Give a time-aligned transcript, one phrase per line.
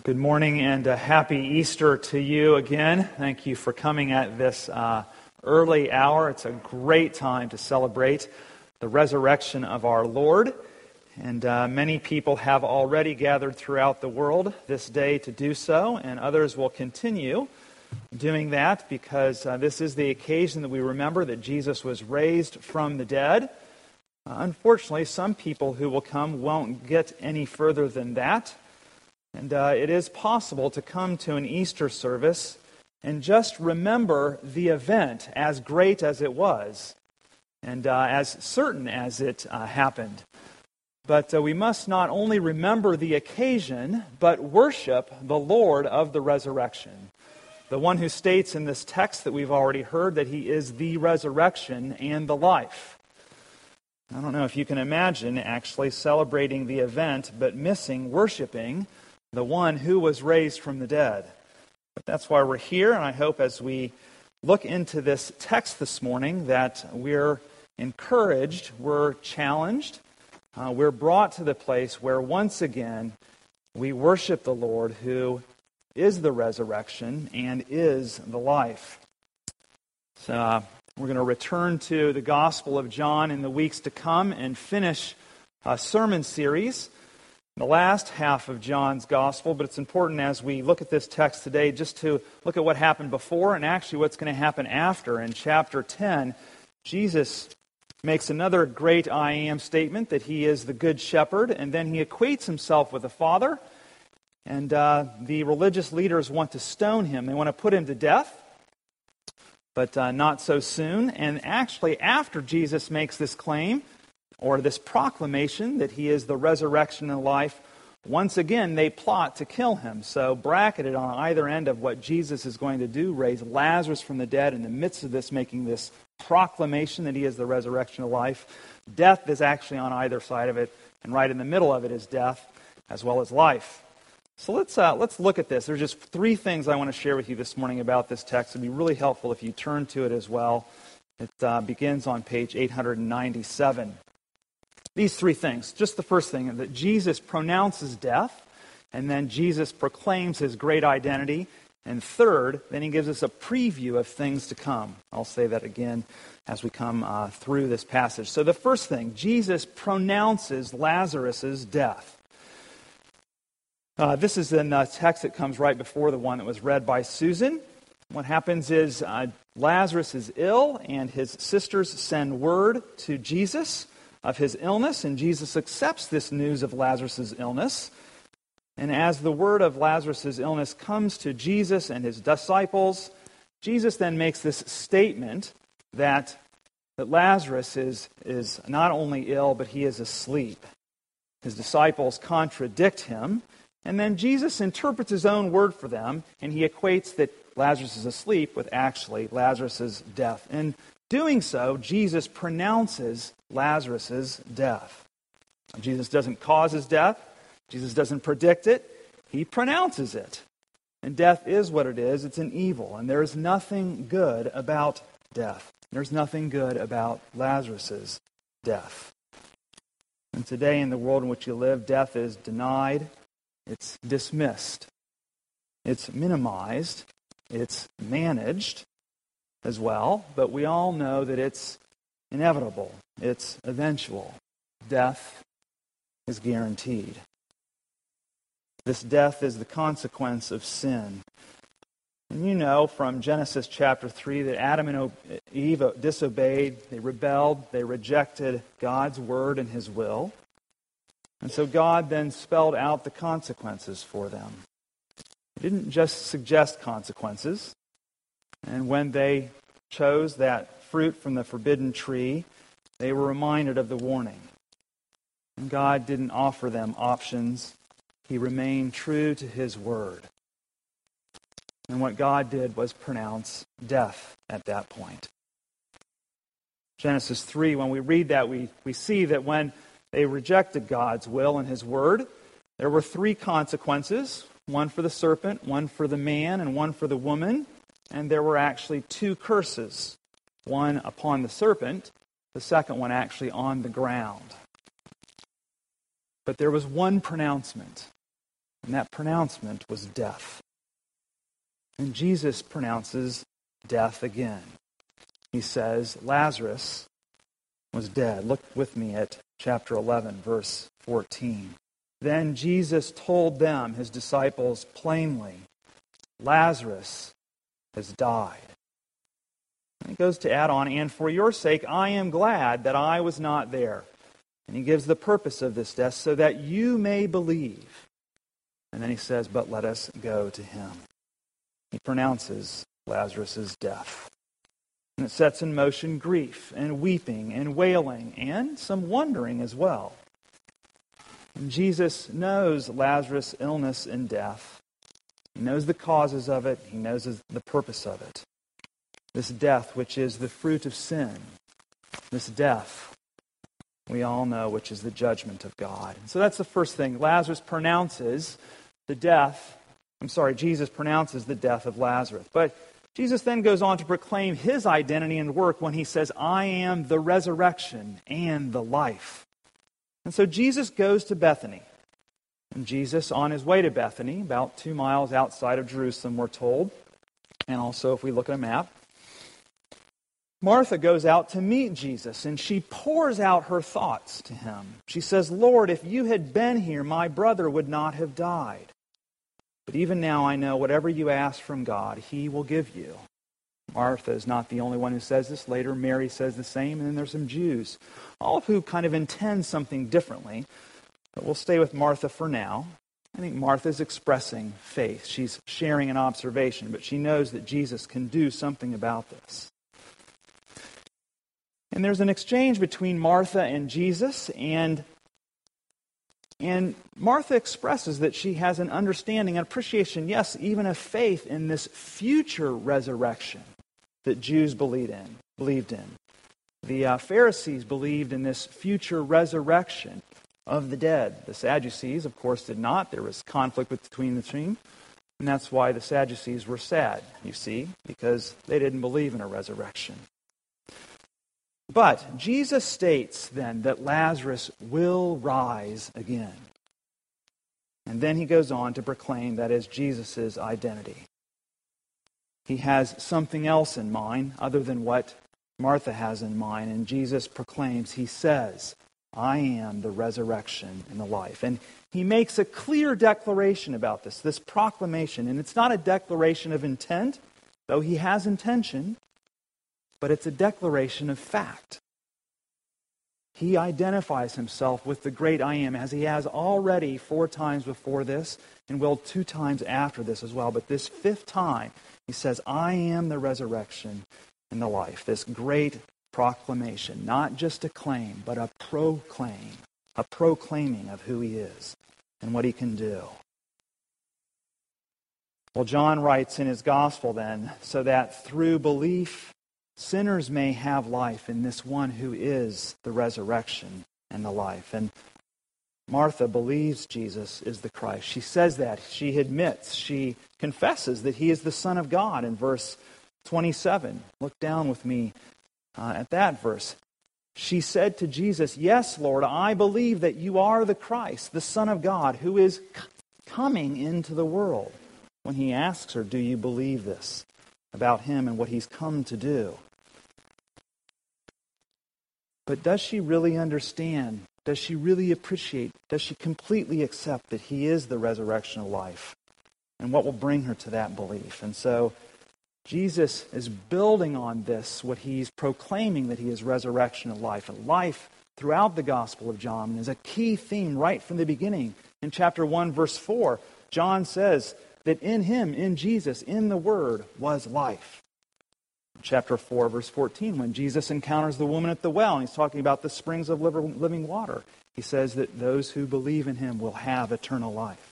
[0.00, 3.10] Good morning and a happy Easter to you again.
[3.18, 5.04] Thank you for coming at this uh,
[5.44, 6.30] early hour.
[6.30, 8.30] It's a great time to celebrate
[8.80, 10.54] the resurrection of our Lord.
[11.20, 15.98] And uh, many people have already gathered throughout the world this day to do so,
[15.98, 17.46] and others will continue
[18.16, 22.56] doing that because uh, this is the occasion that we remember that Jesus was raised
[22.60, 23.50] from the dead.
[24.24, 28.54] Uh, unfortunately, some people who will come won't get any further than that.
[29.34, 32.58] And uh, it is possible to come to an Easter service
[33.02, 36.94] and just remember the event as great as it was
[37.62, 40.22] and uh, as certain as it uh, happened.
[41.06, 46.20] But uh, we must not only remember the occasion, but worship the Lord of the
[46.20, 47.10] resurrection.
[47.70, 50.98] The one who states in this text that we've already heard that he is the
[50.98, 52.98] resurrection and the life.
[54.14, 58.86] I don't know if you can imagine actually celebrating the event but missing worshiping
[59.32, 61.24] the one who was raised from the dead.
[61.94, 63.92] But that's why we're here, and I hope as we
[64.42, 67.40] look into this text this morning that we're
[67.78, 70.00] encouraged, we're challenged,
[70.54, 73.12] uh, we're brought to the place where once again
[73.74, 75.42] we worship the Lord who
[75.94, 79.00] is the resurrection and is the life.
[80.16, 80.62] So uh,
[80.98, 84.58] we're going to return to the Gospel of John in the weeks to come and
[84.58, 85.14] finish
[85.64, 86.90] a sermon series
[87.56, 91.44] the last half of John's gospel, but it's important as we look at this text
[91.44, 95.20] today just to look at what happened before and actually what's going to happen after.
[95.20, 96.34] In chapter 10,
[96.82, 97.50] Jesus
[98.02, 102.02] makes another great I am statement that he is the good shepherd, and then he
[102.02, 103.60] equates himself with the Father.
[104.46, 107.94] And uh, the religious leaders want to stone him, they want to put him to
[107.94, 108.42] death,
[109.74, 111.10] but uh, not so soon.
[111.10, 113.82] And actually, after Jesus makes this claim,
[114.42, 117.60] or this proclamation that he is the resurrection and life,
[118.06, 120.02] once again they plot to kill him.
[120.02, 124.18] So, bracketed on either end of what Jesus is going to do, raise Lazarus from
[124.18, 128.02] the dead in the midst of this, making this proclamation that he is the resurrection
[128.02, 128.46] of life.
[128.94, 131.92] Death is actually on either side of it, and right in the middle of it
[131.92, 132.44] is death
[132.90, 133.82] as well as life.
[134.36, 135.66] So let's, uh, let's look at this.
[135.66, 138.56] There's just three things I want to share with you this morning about this text.
[138.56, 140.66] It would be really helpful if you turn to it as well.
[141.20, 143.94] It uh, begins on page 897
[144.94, 145.72] these three things.
[145.72, 148.46] Just the first thing that Jesus pronounces death,
[148.92, 151.46] and then Jesus proclaims his great identity.
[151.84, 154.94] And third, then he gives us a preview of things to come.
[155.12, 156.04] I'll say that again
[156.46, 158.30] as we come uh, through this passage.
[158.30, 162.18] So, the first thing, Jesus pronounces Lazarus' death.
[163.98, 166.86] Uh, this is in a text that comes right before the one that was read
[166.86, 167.60] by Susan.
[168.10, 169.26] What happens is uh,
[169.56, 173.86] Lazarus is ill, and his sisters send word to Jesus
[174.24, 177.90] of his illness, and Jesus accepts this news of Lazarus' illness.
[178.76, 183.10] And as the word of Lazarus' illness comes to Jesus and his disciples,
[183.60, 185.52] Jesus then makes this statement
[185.92, 186.38] that,
[186.96, 190.64] that Lazarus is, is not only ill, but he is asleep.
[191.42, 193.42] His disciples contradict him,
[193.84, 198.06] and then Jesus interprets his own word for them, and he equates that Lazarus is
[198.06, 200.46] asleep with actually Lazarus' death.
[200.50, 200.74] And
[201.12, 205.04] doing so, Jesus pronounces Lazarus' death.
[205.78, 207.20] Jesus doesn't cause his death,
[207.68, 208.88] Jesus doesn't predict it,
[209.28, 210.42] he pronounces it.
[211.02, 215.02] And death is what it is it's an evil, and there is nothing good about
[215.34, 215.70] death.
[215.92, 218.18] There's nothing good about Lazarus'
[218.64, 219.12] death.
[220.32, 223.08] And today, in the world in which you live, death is denied,
[223.66, 224.86] it's dismissed,
[225.84, 227.04] it's minimized,
[227.50, 228.86] it's managed,
[229.64, 231.78] as well, but we all know that it's
[232.30, 234.34] inevitable, it's eventual.
[234.88, 235.44] Death
[236.26, 237.16] is guaranteed.
[238.84, 241.22] This death is the consequence of sin.
[242.30, 245.12] And you know from Genesis chapter 3 that Adam and
[245.52, 250.32] Eve disobeyed, they rebelled, they rejected God's word and his will.
[251.42, 254.50] And so God then spelled out the consequences for them.
[255.56, 257.74] He didn't just suggest consequences,
[258.66, 259.50] and when they
[259.90, 262.44] chose that fruit from the forbidden tree,
[262.98, 264.40] they were reminded of the warning.
[265.56, 267.74] And God didn't offer them options,
[268.28, 270.22] He remained true to His word.
[271.88, 275.28] And what God did was pronounce death at that point.
[276.98, 279.72] Genesis 3, when we read that, we, we see that when
[280.12, 282.26] they rejected God's will and His word,
[282.78, 287.08] there were three consequences one for the serpent, one for the man, and one for
[287.08, 287.66] the woman
[288.12, 290.16] and there were actually two curses
[290.64, 292.12] one upon the serpent,
[292.54, 294.54] the second one actually on the ground.
[296.44, 298.08] But there was one pronouncement.
[298.84, 300.60] And that pronouncement was death.
[301.98, 303.44] And Jesus pronounces
[303.86, 304.62] death again.
[305.52, 307.06] He says, Lazarus
[307.92, 308.44] was dead.
[308.44, 311.74] Look with me at chapter 11, verse 14.
[312.20, 315.54] Then Jesus told them, his disciples, plainly,
[316.40, 317.32] Lazarus
[317.94, 318.58] has died.
[320.00, 323.20] And he goes to add on, and for your sake I am glad that I
[323.20, 324.04] was not there.
[324.68, 328.08] And he gives the purpose of this death so that you may believe.
[328.92, 330.90] And then he says, But let us go to him.
[331.90, 334.30] He pronounces Lazarus' death.
[335.18, 340.14] And it sets in motion grief and weeping and wailing and some wondering as well.
[341.54, 344.81] And Jesus knows Lazarus' illness and death.
[345.54, 348.44] He knows the causes of it, he knows the purpose of it.
[349.34, 351.36] This death, which is the fruit of sin,
[352.30, 353.16] this death,
[354.08, 356.16] we all know, which is the judgment of God.
[356.26, 357.18] So that's the first thing.
[357.18, 358.58] Lazarus pronounces
[359.08, 359.78] the death,
[360.20, 362.46] I'm sorry, Jesus pronounces the death of Lazarus.
[362.52, 362.76] But
[363.14, 367.08] Jesus then goes on to proclaim his identity and work when he says, I am
[367.08, 369.46] the resurrection and the life.
[370.24, 371.82] And so Jesus goes to Bethany.
[372.74, 376.90] And Jesus, on his way to Bethany, about two miles outside of Jerusalem, we're told,
[377.68, 378.90] and also if we look at a map,
[380.64, 384.94] Martha goes out to meet Jesus and she pours out her thoughts to him.
[385.08, 388.92] She says, Lord, if you had been here, my brother would not have died.
[389.86, 393.16] But even now I know whatever you ask from God, he will give you.
[393.92, 395.68] Martha is not the only one who says this.
[395.68, 397.98] Later, Mary says the same, and then there's some Jews,
[398.40, 400.64] all of who kind of intend something differently.
[401.34, 402.86] But we'll stay with Martha for now.
[403.36, 405.24] I think Martha is expressing faith.
[405.26, 409.70] She's sharing an observation, but she knows that Jesus can do something about this.
[411.92, 415.04] And there's an exchange between Martha and Jesus, and
[416.60, 421.66] and Martha expresses that she has an understanding an appreciation, yes, even a faith in
[421.66, 423.64] this future resurrection
[424.24, 425.36] that Jews believed in.
[425.58, 426.04] Believed in.
[426.84, 430.22] The uh, Pharisees believed in this future resurrection
[430.66, 431.46] of the dead.
[431.46, 433.10] The Sadducees, of course, did not.
[433.10, 434.76] There was conflict between the two.
[435.38, 439.46] And that's why the Sadducees were sad, you see, because they didn't believe in a
[439.46, 440.14] resurrection.
[441.92, 446.54] But Jesus states then that Lazarus will rise again.
[448.06, 451.16] And then he goes on to proclaim that is Jesus' identity.
[452.64, 455.34] He has something else in mind other than what
[455.78, 456.90] Martha has in mind.
[456.92, 458.94] And Jesus proclaims, He says,
[459.34, 461.62] I am the resurrection and the life.
[461.62, 461.78] And
[462.10, 465.48] he makes a clear declaration about this, this proclamation.
[465.48, 467.38] And it's not a declaration of intent,
[467.88, 469.16] though he has intention
[470.22, 472.00] but it's a declaration of fact.
[473.54, 478.22] He identifies himself with the great I am, as he has already four times before
[478.22, 478.56] this,
[478.88, 480.70] and will two times after this as well.
[480.70, 481.90] But this fifth time,
[482.28, 484.22] he says, I am the resurrection
[484.70, 485.24] and the life.
[485.24, 485.98] This great
[486.32, 489.78] proclamation, not just a claim, but a proclaim,
[490.16, 491.96] a proclaiming of who he is
[492.40, 493.22] and what he can do.
[495.74, 499.52] Well, John writes in his gospel then, so that through belief
[499.96, 504.92] sinners may have life in this one who is the resurrection and the life.
[504.92, 505.10] And
[506.08, 508.26] Martha believes Jesus is the Christ.
[508.26, 509.00] She says that.
[509.08, 512.96] She admits, she confesses that he is the Son of God in verse
[513.46, 514.22] 27.
[514.40, 515.32] Look down with me
[515.96, 516.96] uh, at that verse.
[517.54, 521.88] She said to Jesus, Yes, Lord, I believe that you are the Christ, the Son
[521.88, 523.02] of God, who is c-
[523.46, 524.92] coming into the world.
[525.42, 527.44] When he asks her, Do you believe this
[527.92, 529.76] about him and what he's come to do?
[532.66, 534.42] But does she really understand?
[534.64, 535.90] Does she really appreciate?
[536.08, 539.34] Does she completely accept that he is the resurrection of life?
[539.98, 541.62] And what will bring her to that belief?
[541.62, 542.12] And so
[542.84, 547.68] Jesus is building on this, what he's proclaiming that he is resurrection of life.
[547.68, 551.94] And life throughout the Gospel of John is a key theme right from the beginning.
[552.22, 553.60] In chapter 1, verse 4,
[553.90, 554.74] John says
[555.04, 558.22] that in him, in Jesus, in the Word, was life
[559.22, 562.80] chapter 4, verse 14, when Jesus encounters the woman at the well, and he's talking
[562.80, 564.62] about the springs of living water.
[564.94, 568.11] He says that those who believe in him will have eternal life.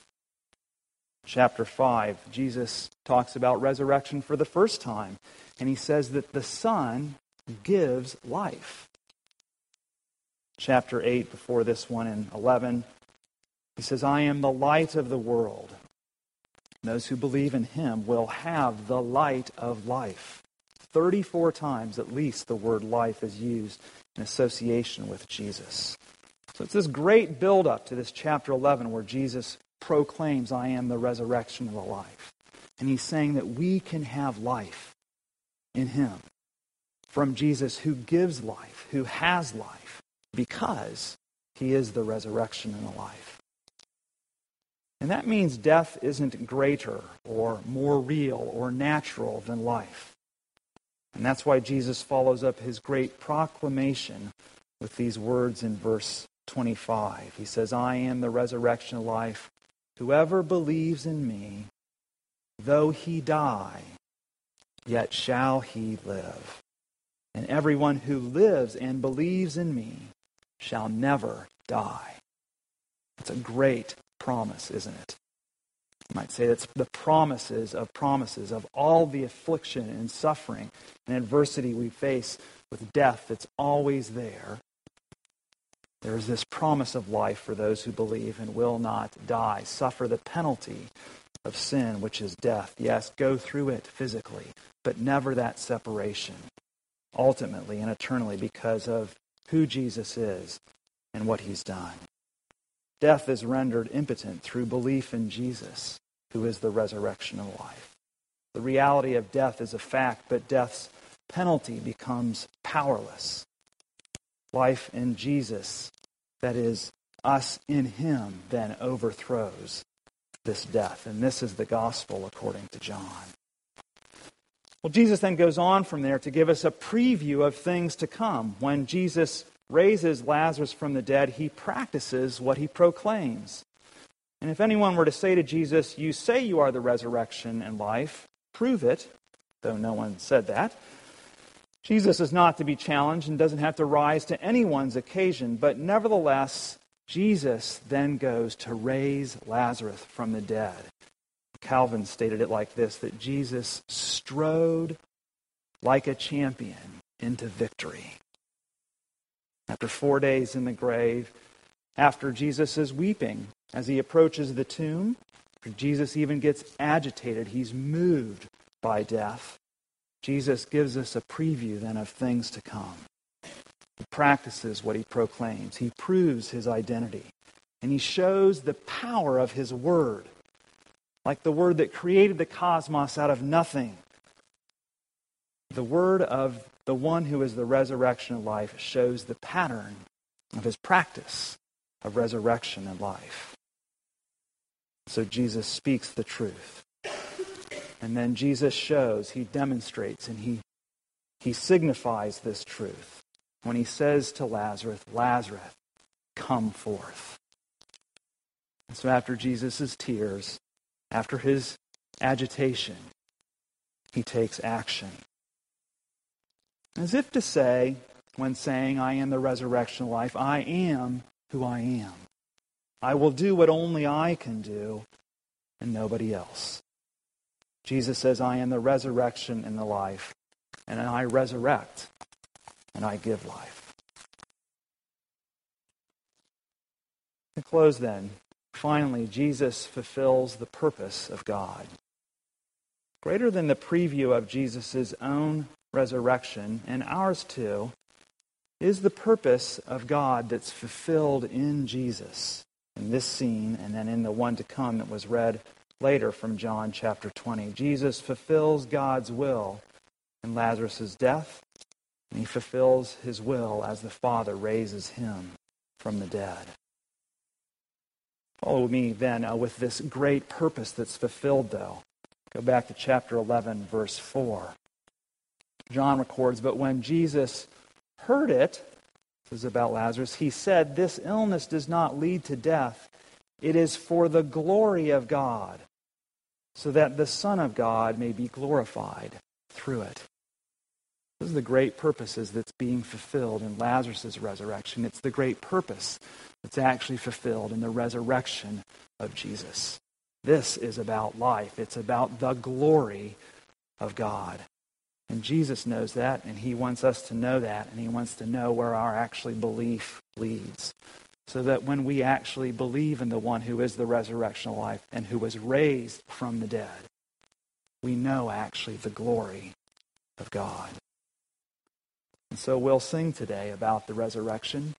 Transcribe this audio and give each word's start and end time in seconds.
Chapter 1.25 1.65
5, 1.65 2.31
Jesus 2.31 2.89
talks 3.05 3.35
about 3.35 3.61
resurrection 3.61 4.21
for 4.21 4.35
the 4.35 4.45
first 4.45 4.81
time, 4.81 5.17
and 5.59 5.69
he 5.69 5.75
says 5.75 6.09
that 6.11 6.33
the 6.33 6.43
Son 6.43 7.15
gives 7.63 8.17
life. 8.27 8.89
Chapter 10.57 11.01
8, 11.01 11.31
before 11.31 11.63
this 11.63 11.89
one 11.89 12.07
in 12.07 12.27
11, 12.33 12.83
he 13.75 13.81
says, 13.81 14.03
I 14.03 14.21
am 14.21 14.41
the 14.41 14.51
light 14.51 14.95
of 14.95 15.09
the 15.09 15.17
world. 15.17 15.71
Those 16.83 17.07
who 17.07 17.15
believe 17.15 17.53
in 17.53 17.63
him 17.63 18.07
will 18.07 18.27
have 18.27 18.87
the 18.87 19.01
light 19.01 19.51
of 19.57 19.87
life. 19.87 20.43
34 20.91 21.51
times 21.51 21.99
at 21.99 22.13
least 22.13 22.47
the 22.47 22.55
word 22.55 22.83
life 22.83 23.23
is 23.23 23.39
used 23.39 23.79
in 24.15 24.23
association 24.23 25.07
with 25.07 25.27
Jesus. 25.27 25.97
So 26.55 26.63
it's 26.63 26.73
this 26.73 26.87
great 26.87 27.39
build-up 27.39 27.85
to 27.87 27.95
this 27.95 28.11
chapter 28.11 28.51
11 28.51 28.91
where 28.91 29.03
Jesus 29.03 29.57
proclaims, 29.81 30.53
I 30.53 30.69
am 30.69 30.87
the 30.87 30.97
resurrection 30.97 31.67
of 31.67 31.73
the 31.73 31.81
life. 31.81 32.31
And 32.79 32.87
he's 32.87 33.01
saying 33.01 33.33
that 33.33 33.47
we 33.47 33.81
can 33.81 34.03
have 34.03 34.37
life 34.37 34.95
in 35.75 35.87
him 35.87 36.13
from 37.09 37.35
Jesus 37.35 37.77
who 37.79 37.93
gives 37.93 38.41
life, 38.41 38.87
who 38.91 39.03
has 39.03 39.53
life, 39.53 40.01
because 40.33 41.17
he 41.55 41.73
is 41.73 41.91
the 41.91 42.03
resurrection 42.03 42.73
and 42.73 42.87
the 42.87 42.97
life. 42.97 43.41
And 45.01 45.11
that 45.11 45.27
means 45.27 45.57
death 45.57 45.97
isn't 46.01 46.45
greater 46.45 47.01
or 47.25 47.59
more 47.65 47.99
real 47.99 48.51
or 48.53 48.71
natural 48.71 49.43
than 49.45 49.65
life. 49.65 50.15
And 51.13 51.25
that's 51.25 51.45
why 51.45 51.59
Jesus 51.59 52.01
follows 52.01 52.43
up 52.43 52.59
his 52.59 52.79
great 52.79 53.19
proclamation 53.19 54.31
with 54.79 54.95
these 54.95 55.19
words 55.19 55.63
in 55.63 55.75
verse 55.75 56.27
25. 56.47 57.33
He 57.37 57.45
says, 57.45 57.73
I 57.73 57.95
am 57.95 58.21
the 58.21 58.29
resurrection 58.29 58.97
of 58.97 59.03
life. 59.03 59.49
Whoever 60.01 60.41
believes 60.41 61.05
in 61.05 61.27
me, 61.27 61.67
though 62.57 62.89
he 62.89 63.21
die, 63.21 63.83
yet 64.83 65.13
shall 65.13 65.59
he 65.59 65.99
live. 66.03 66.59
And 67.35 67.45
everyone 67.45 67.97
who 67.97 68.17
lives 68.17 68.75
and 68.75 68.99
believes 68.99 69.57
in 69.57 69.75
me 69.75 70.07
shall 70.59 70.89
never 70.89 71.49
die. 71.67 72.15
It's 73.19 73.29
a 73.29 73.35
great 73.35 73.93
promise, 74.19 74.71
isn't 74.71 74.95
it? 75.03 75.17
You 76.09 76.15
might 76.15 76.31
say 76.31 76.47
that's 76.47 76.65
the 76.73 76.87
promises 76.91 77.75
of 77.75 77.93
promises 77.93 78.51
of 78.51 78.65
all 78.73 79.05
the 79.05 79.23
affliction 79.23 79.87
and 79.87 80.09
suffering 80.09 80.71
and 81.05 81.15
adversity 81.15 81.75
we 81.75 81.89
face 81.89 82.39
with 82.71 82.91
death 82.91 83.25
that's 83.27 83.45
always 83.55 84.09
there. 84.09 84.57
There 86.01 86.15
is 86.15 86.27
this 86.27 86.43
promise 86.43 86.95
of 86.95 87.09
life 87.09 87.39
for 87.39 87.53
those 87.53 87.83
who 87.83 87.91
believe 87.91 88.39
and 88.39 88.55
will 88.55 88.79
not 88.79 89.11
die, 89.27 89.61
suffer 89.63 90.07
the 90.07 90.17
penalty 90.17 90.87
of 91.45 91.55
sin, 91.55 92.01
which 92.01 92.21
is 92.21 92.35
death. 92.35 92.73
Yes, 92.79 93.11
go 93.17 93.37
through 93.37 93.69
it 93.69 93.85
physically, 93.85 94.47
but 94.83 94.99
never 94.99 95.35
that 95.35 95.59
separation, 95.59 96.35
ultimately 97.15 97.79
and 97.79 97.89
eternally, 97.89 98.37
because 98.37 98.87
of 98.87 99.15
who 99.49 99.67
Jesus 99.67 100.17
is 100.17 100.59
and 101.13 101.27
what 101.27 101.41
he's 101.41 101.63
done. 101.63 101.93
Death 102.99 103.29
is 103.29 103.45
rendered 103.45 103.89
impotent 103.91 104.41
through 104.41 104.65
belief 104.65 105.13
in 105.13 105.29
Jesus, 105.29 105.99
who 106.33 106.45
is 106.45 106.59
the 106.59 106.69
resurrection 106.69 107.39
of 107.39 107.59
life. 107.59 107.91
The 108.53 108.61
reality 108.61 109.15
of 109.15 109.31
death 109.31 109.61
is 109.61 109.73
a 109.73 109.79
fact, 109.79 110.25
but 110.29 110.47
death's 110.47 110.89
penalty 111.29 111.79
becomes 111.79 112.47
powerless. 112.63 113.45
Life 114.53 114.89
in 114.93 115.15
Jesus, 115.15 115.91
that 116.41 116.55
is, 116.55 116.91
us 117.23 117.59
in 117.67 117.85
him, 117.85 118.41
then 118.49 118.75
overthrows 118.81 119.83
this 120.43 120.65
death. 120.65 121.05
And 121.05 121.21
this 121.21 121.43
is 121.43 121.55
the 121.55 121.65
gospel 121.65 122.25
according 122.25 122.67
to 122.71 122.79
John. 122.79 123.23
Well, 124.83 124.91
Jesus 124.91 125.19
then 125.19 125.35
goes 125.35 125.57
on 125.57 125.83
from 125.83 126.01
there 126.01 126.17
to 126.19 126.31
give 126.31 126.49
us 126.49 126.65
a 126.65 126.71
preview 126.71 127.45
of 127.45 127.55
things 127.55 127.95
to 127.97 128.07
come. 128.07 128.55
When 128.59 128.87
Jesus 128.87 129.45
raises 129.69 130.23
Lazarus 130.23 130.73
from 130.73 130.93
the 130.93 131.03
dead, 131.03 131.29
he 131.29 131.49
practices 131.49 132.41
what 132.41 132.57
he 132.57 132.67
proclaims. 132.67 133.63
And 134.41 134.49
if 134.49 134.59
anyone 134.59 134.95
were 134.95 135.05
to 135.05 135.11
say 135.11 135.35
to 135.35 135.43
Jesus, 135.43 135.99
You 135.99 136.11
say 136.11 136.43
you 136.43 136.59
are 136.59 136.71
the 136.71 136.79
resurrection 136.79 137.61
and 137.61 137.77
life, 137.77 138.27
prove 138.53 138.83
it, 138.83 139.07
though 139.61 139.77
no 139.77 139.93
one 139.93 140.17
said 140.17 140.47
that. 140.47 140.75
Jesus 141.83 142.19
is 142.19 142.31
not 142.31 142.57
to 142.57 142.63
be 142.63 142.75
challenged 142.75 143.27
and 143.27 143.39
doesn't 143.39 143.59
have 143.59 143.77
to 143.77 143.85
rise 143.85 144.25
to 144.25 144.41
anyone's 144.41 144.95
occasion, 144.95 145.55
but 145.55 145.77
nevertheless, 145.77 146.77
Jesus 147.07 147.81
then 147.89 148.17
goes 148.17 148.55
to 148.57 148.73
raise 148.73 149.37
Lazarus 149.45 150.03
from 150.09 150.31
the 150.31 150.41
dead. 150.41 150.75
Calvin 151.59 152.05
stated 152.05 152.41
it 152.41 152.49
like 152.49 152.75
this 152.75 152.97
that 152.97 153.19
Jesus 153.19 153.81
strode 153.87 154.97
like 155.81 156.07
a 156.07 156.15
champion 156.15 157.01
into 157.19 157.47
victory 157.47 158.17
after 159.71 159.87
four 159.87 160.19
days 160.19 160.55
in 160.55 160.65
the 160.65 160.73
grave, 160.73 161.31
after 161.95 162.31
Jesus 162.31 162.77
is 162.77 162.91
weeping 162.91 163.47
as 163.73 163.87
he 163.87 163.99
approaches 163.99 164.53
the 164.53 164.65
tomb. 164.65 165.15
Jesus 165.77 166.17
even 166.17 166.39
gets 166.39 166.63
agitated. 166.79 167.47
He's 167.47 167.73
moved 167.73 168.47
by 168.81 169.03
death. 169.03 169.57
Jesus 170.21 170.65
gives 170.65 170.97
us 170.97 171.15
a 171.15 171.21
preview 171.21 171.79
then 171.79 171.97
of 171.97 172.09
things 172.09 172.51
to 172.51 172.61
come. 172.61 172.95
He 173.43 174.05
practices 174.11 174.83
what 174.83 174.95
he 174.95 175.03
proclaims, 175.03 175.77
he 175.77 175.91
proves 175.97 176.49
his 176.49 176.67
identity, 176.67 177.25
and 177.81 177.91
he 177.91 177.97
shows 177.97 178.61
the 178.61 178.73
power 178.73 179.39
of 179.39 179.53
his 179.53 179.73
word. 179.73 180.25
Like 181.23 181.43
the 181.43 181.51
word 181.51 181.77
that 181.77 181.93
created 181.93 182.37
the 182.37 182.45
cosmos 182.45 183.17
out 183.17 183.29
of 183.29 183.43
nothing. 183.43 183.97
The 185.69 185.83
word 185.83 186.21
of 186.23 186.63
the 186.85 186.95
one 186.95 187.25
who 187.25 187.41
is 187.43 187.55
the 187.55 187.65
resurrection 187.65 188.35
of 188.35 188.43
life 188.43 188.79
shows 188.79 189.25
the 189.25 189.35
pattern 189.35 189.95
of 190.57 190.63
his 190.63 190.75
practice 190.75 191.57
of 192.03 192.17
resurrection 192.17 192.87
and 192.87 192.99
life. 192.99 193.55
So 195.07 195.23
Jesus 195.23 195.67
speaks 195.67 196.11
the 196.11 196.23
truth. 196.23 196.83
And 198.01 198.17
then 198.17 198.33
Jesus 198.33 198.73
shows, 198.73 199.31
he 199.31 199.43
demonstrates, 199.43 200.27
and 200.27 200.39
he, 200.39 200.59
he 201.39 201.53
signifies 201.53 202.39
this 202.39 202.65
truth 202.65 203.21
when 203.63 203.75
he 203.75 203.83
says 203.83 204.31
to 204.33 204.45
Lazarus, 204.45 205.01
Lazarus, 205.13 205.61
come 206.35 206.71
forth. 206.71 207.37
And 208.89 208.97
so 208.97 209.07
after 209.07 209.35
Jesus' 209.35 209.95
tears, 209.95 210.59
after 211.11 211.37
his 211.37 211.77
agitation, 212.19 212.97
he 214.13 214.23
takes 214.23 214.59
action. 214.63 215.11
As 216.97 217.13
if 217.13 217.31
to 217.31 217.41
say, 217.41 217.95
when 218.35 218.55
saying, 218.55 218.99
I 218.99 219.13
am 219.13 219.29
the 219.29 219.39
resurrection 219.39 220.07
life, 220.07 220.35
I 220.35 220.59
am 220.59 221.23
who 221.51 221.63
I 221.63 221.79
am. 221.79 222.13
I 223.01 223.15
will 223.15 223.31
do 223.31 223.55
what 223.55 223.69
only 223.69 224.07
I 224.07 224.35
can 224.35 224.61
do 224.61 225.03
and 225.79 225.93
nobody 225.93 226.33
else. 226.33 226.81
Jesus 227.83 228.19
says, 228.19 228.39
I 228.39 228.57
am 228.57 228.69
the 228.69 228.79
resurrection 228.79 229.63
and 229.65 229.77
the 229.77 229.85
life, 229.85 230.33
and 230.87 230.99
I 230.99 231.23
resurrect 231.23 232.07
and 232.93 233.05
I 233.05 233.17
give 233.17 233.45
life. 233.45 233.93
To 237.55 237.63
close 237.63 237.99
then, 237.99 238.31
finally, 238.73 239.27
Jesus 239.27 239.85
fulfills 239.85 240.55
the 240.55 240.65
purpose 240.65 241.29
of 241.29 241.45
God. 241.45 241.87
Greater 243.21 243.51
than 243.51 243.67
the 243.67 243.75
preview 243.75 244.35
of 244.35 244.47
Jesus' 244.47 245.13
own 245.21 245.67
resurrection, 245.93 246.81
and 246.87 247.03
ours 247.03 247.43
too, 247.43 247.91
is 248.79 249.01
the 249.01 249.09
purpose 249.09 249.79
of 249.79 250.07
God 250.07 250.49
that's 250.49 250.71
fulfilled 250.71 251.43
in 251.45 251.85
Jesus 251.85 252.65
in 252.95 253.11
this 253.11 253.25
scene 253.25 253.77
and 253.81 253.93
then 253.93 254.07
in 254.07 254.23
the 254.23 254.31
one 254.31 254.55
to 254.55 254.63
come 254.63 254.97
that 254.97 255.09
was 255.09 255.27
read 255.27 255.61
later 256.01 256.31
from 256.31 256.57
John 256.57 256.91
chapter 256.91 257.29
20. 257.29 257.71
Jesus 257.73 258.19
fulfills 258.19 258.85
God's 258.85 259.31
will 259.31 259.81
in 260.43 260.55
Lazarus' 260.55 261.15
death, 261.15 261.61
and 262.31 262.39
he 262.39 262.45
fulfills 262.45 263.15
his 263.23 263.41
will 263.41 263.83
as 263.85 264.01
the 264.01 264.09
Father 264.09 264.55
raises 264.55 265.09
him 265.09 265.51
from 265.99 266.19
the 266.19 266.27
dead. 266.27 266.65
Follow 268.59 268.87
me 268.87 269.11
then 269.11 269.43
uh, 269.43 269.55
with 269.55 269.77
this 269.77 270.01
great 270.01 270.47
purpose 270.47 270.91
that's 270.91 271.17
fulfilled, 271.17 271.71
though. 271.71 271.99
Go 272.53 272.61
back 272.61 272.87
to 272.87 272.93
chapter 272.93 273.37
11, 273.37 273.87
verse 273.89 274.17
4. 274.17 274.73
John 275.91 276.19
records, 276.19 276.61
but 276.61 276.77
when 276.77 277.01
Jesus 277.01 277.67
heard 278.19 278.51
it, 278.51 278.83
this 279.49 279.59
is 279.59 279.65
about 279.65 279.93
Lazarus, 279.93 280.35
he 280.35 280.49
said, 280.49 280.95
This 280.95 281.19
illness 281.23 281.65
does 281.65 281.89
not 281.89 282.19
lead 282.19 282.43
to 282.45 282.55
death. 282.55 283.09
It 283.61 283.75
is 283.75 283.95
for 283.95 284.29
the 284.29 284.43
glory 284.43 285.09
of 285.09 285.27
God, 285.27 285.79
so 286.75 286.91
that 286.91 287.17
the 287.17 287.25
Son 287.25 287.59
of 287.59 287.75
God 287.75 288.17
may 288.17 288.31
be 288.31 288.47
glorified 288.47 289.35
through 289.69 290.01
it. 290.01 290.23
This 291.39 291.49
is 291.49 291.55
the 291.55 291.61
great 291.61 291.97
purposes 291.97 292.51
that's 292.51 292.71
being 292.73 293.01
fulfilled 293.01 293.63
in 293.63 293.77
Lazarus' 293.77 294.37
resurrection. 294.37 295.05
It's 295.05 295.21
the 295.21 295.31
great 295.31 295.59
purpose 295.59 296.19
that's 296.61 296.77
actually 296.77 297.17
fulfilled 297.17 297.71
in 297.71 297.81
the 297.81 297.89
resurrection 297.89 298.83
of 299.19 299.33
Jesus. 299.33 299.99
This 300.43 300.77
is 300.77 300.97
about 300.97 301.39
life. 301.39 301.79
It's 301.79 301.97
about 301.97 302.39
the 302.39 302.53
glory 302.53 303.35
of 303.99 304.15
God. 304.15 304.59
And 305.29 305.43
Jesus 305.43 305.85
knows 305.85 306.13
that, 306.13 306.43
and 306.45 306.59
he 306.59 306.75
wants 306.75 307.03
us 307.03 307.21
to 307.29 307.33
know 307.33 307.59
that, 307.61 307.87
and 307.89 307.99
he 307.99 308.07
wants 308.07 308.35
to 308.35 308.45
know 308.45 308.71
where 308.71 308.93
our 308.93 309.15
actually 309.15 309.53
belief 309.53 310.21
leads. 310.37 310.93
So 311.47 311.63
that 311.63 311.83
when 311.83 312.05
we 312.05 312.23
actually 312.23 312.71
believe 312.71 313.21
in 313.21 313.29
the 313.29 313.37
one 313.37 313.61
who 313.61 313.81
is 313.81 313.95
the 313.95 314.05
resurrection 314.05 314.71
of 314.71 314.77
life 314.77 315.05
and 315.11 315.25
who 315.25 315.37
was 315.37 315.59
raised 315.59 316.21
from 316.27 316.59
the 316.59 316.67
dead, 316.67 316.87
we 318.01 318.15
know 318.15 318.49
actually 318.49 318.95
the 318.95 319.09
glory 319.09 319.73
of 320.39 320.49
God. 320.49 320.89
And 322.49 322.59
so 322.59 322.77
we'll 322.77 322.99
sing 322.99 323.33
today 323.33 323.71
about 323.71 324.07
the 324.07 324.13
resurrection, 324.13 324.93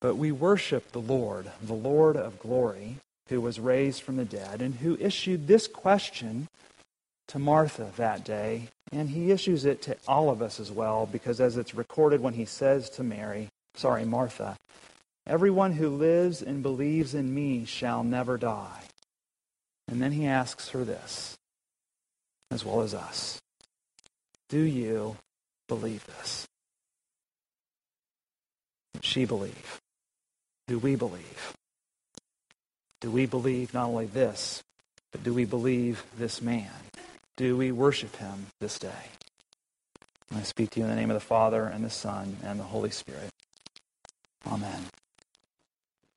but 0.00 0.16
we 0.16 0.32
worship 0.32 0.92
the 0.92 1.00
Lord, 1.00 1.50
the 1.62 1.74
Lord 1.74 2.16
of 2.16 2.38
glory, 2.38 2.96
who 3.28 3.40
was 3.40 3.60
raised 3.60 4.02
from 4.02 4.16
the 4.16 4.24
dead, 4.24 4.60
and 4.60 4.74
who 4.74 4.96
issued 5.00 5.46
this 5.46 5.66
question 5.66 6.48
to 7.28 7.38
Martha 7.38 7.90
that 7.96 8.24
day, 8.24 8.68
and 8.90 9.08
he 9.10 9.30
issues 9.30 9.64
it 9.64 9.80
to 9.82 9.96
all 10.06 10.28
of 10.28 10.42
us 10.42 10.60
as 10.60 10.70
well, 10.70 11.08
because 11.10 11.40
as 11.40 11.56
it's 11.56 11.74
recorded 11.74 12.20
when 12.20 12.34
he 12.34 12.44
says 12.44 12.90
to 12.90 13.02
Mary, 13.02 13.48
sorry, 13.74 14.04
Martha, 14.04 14.56
everyone 15.26 15.72
who 15.72 15.88
lives 15.88 16.42
and 16.42 16.62
believes 16.62 17.14
in 17.14 17.34
me 17.34 17.64
shall 17.64 18.02
never 18.04 18.36
die. 18.38 18.82
And 19.88 20.00
then 20.00 20.12
he 20.12 20.26
asks 20.26 20.70
her 20.70 20.84
this, 20.84 21.36
as 22.50 22.64
well 22.64 22.82
as 22.82 22.94
us 22.94 23.40
Do 24.48 24.60
you 24.60 25.16
believe 25.68 26.06
this? 26.06 26.46
She 29.00 29.24
believe. 29.24 29.80
Do 30.68 30.78
we 30.78 30.94
believe? 30.94 31.54
Do 33.00 33.10
we 33.10 33.26
believe 33.26 33.74
not 33.74 33.88
only 33.88 34.06
this, 34.06 34.62
but 35.10 35.24
do 35.24 35.34
we 35.34 35.44
believe 35.44 36.04
this 36.16 36.40
man? 36.40 36.70
Do 37.36 37.56
we 37.56 37.72
worship 37.72 38.14
him 38.16 38.46
this 38.60 38.78
day? 38.78 39.10
I 40.34 40.42
speak 40.42 40.70
to 40.70 40.80
you 40.80 40.84
in 40.84 40.90
the 40.90 40.96
name 40.96 41.10
of 41.10 41.14
the 41.14 41.20
Father, 41.20 41.64
and 41.64 41.84
the 41.84 41.90
Son, 41.90 42.36
and 42.42 42.58
the 42.58 42.64
Holy 42.64 42.90
Spirit. 42.90 43.30
Amen. 44.46 44.86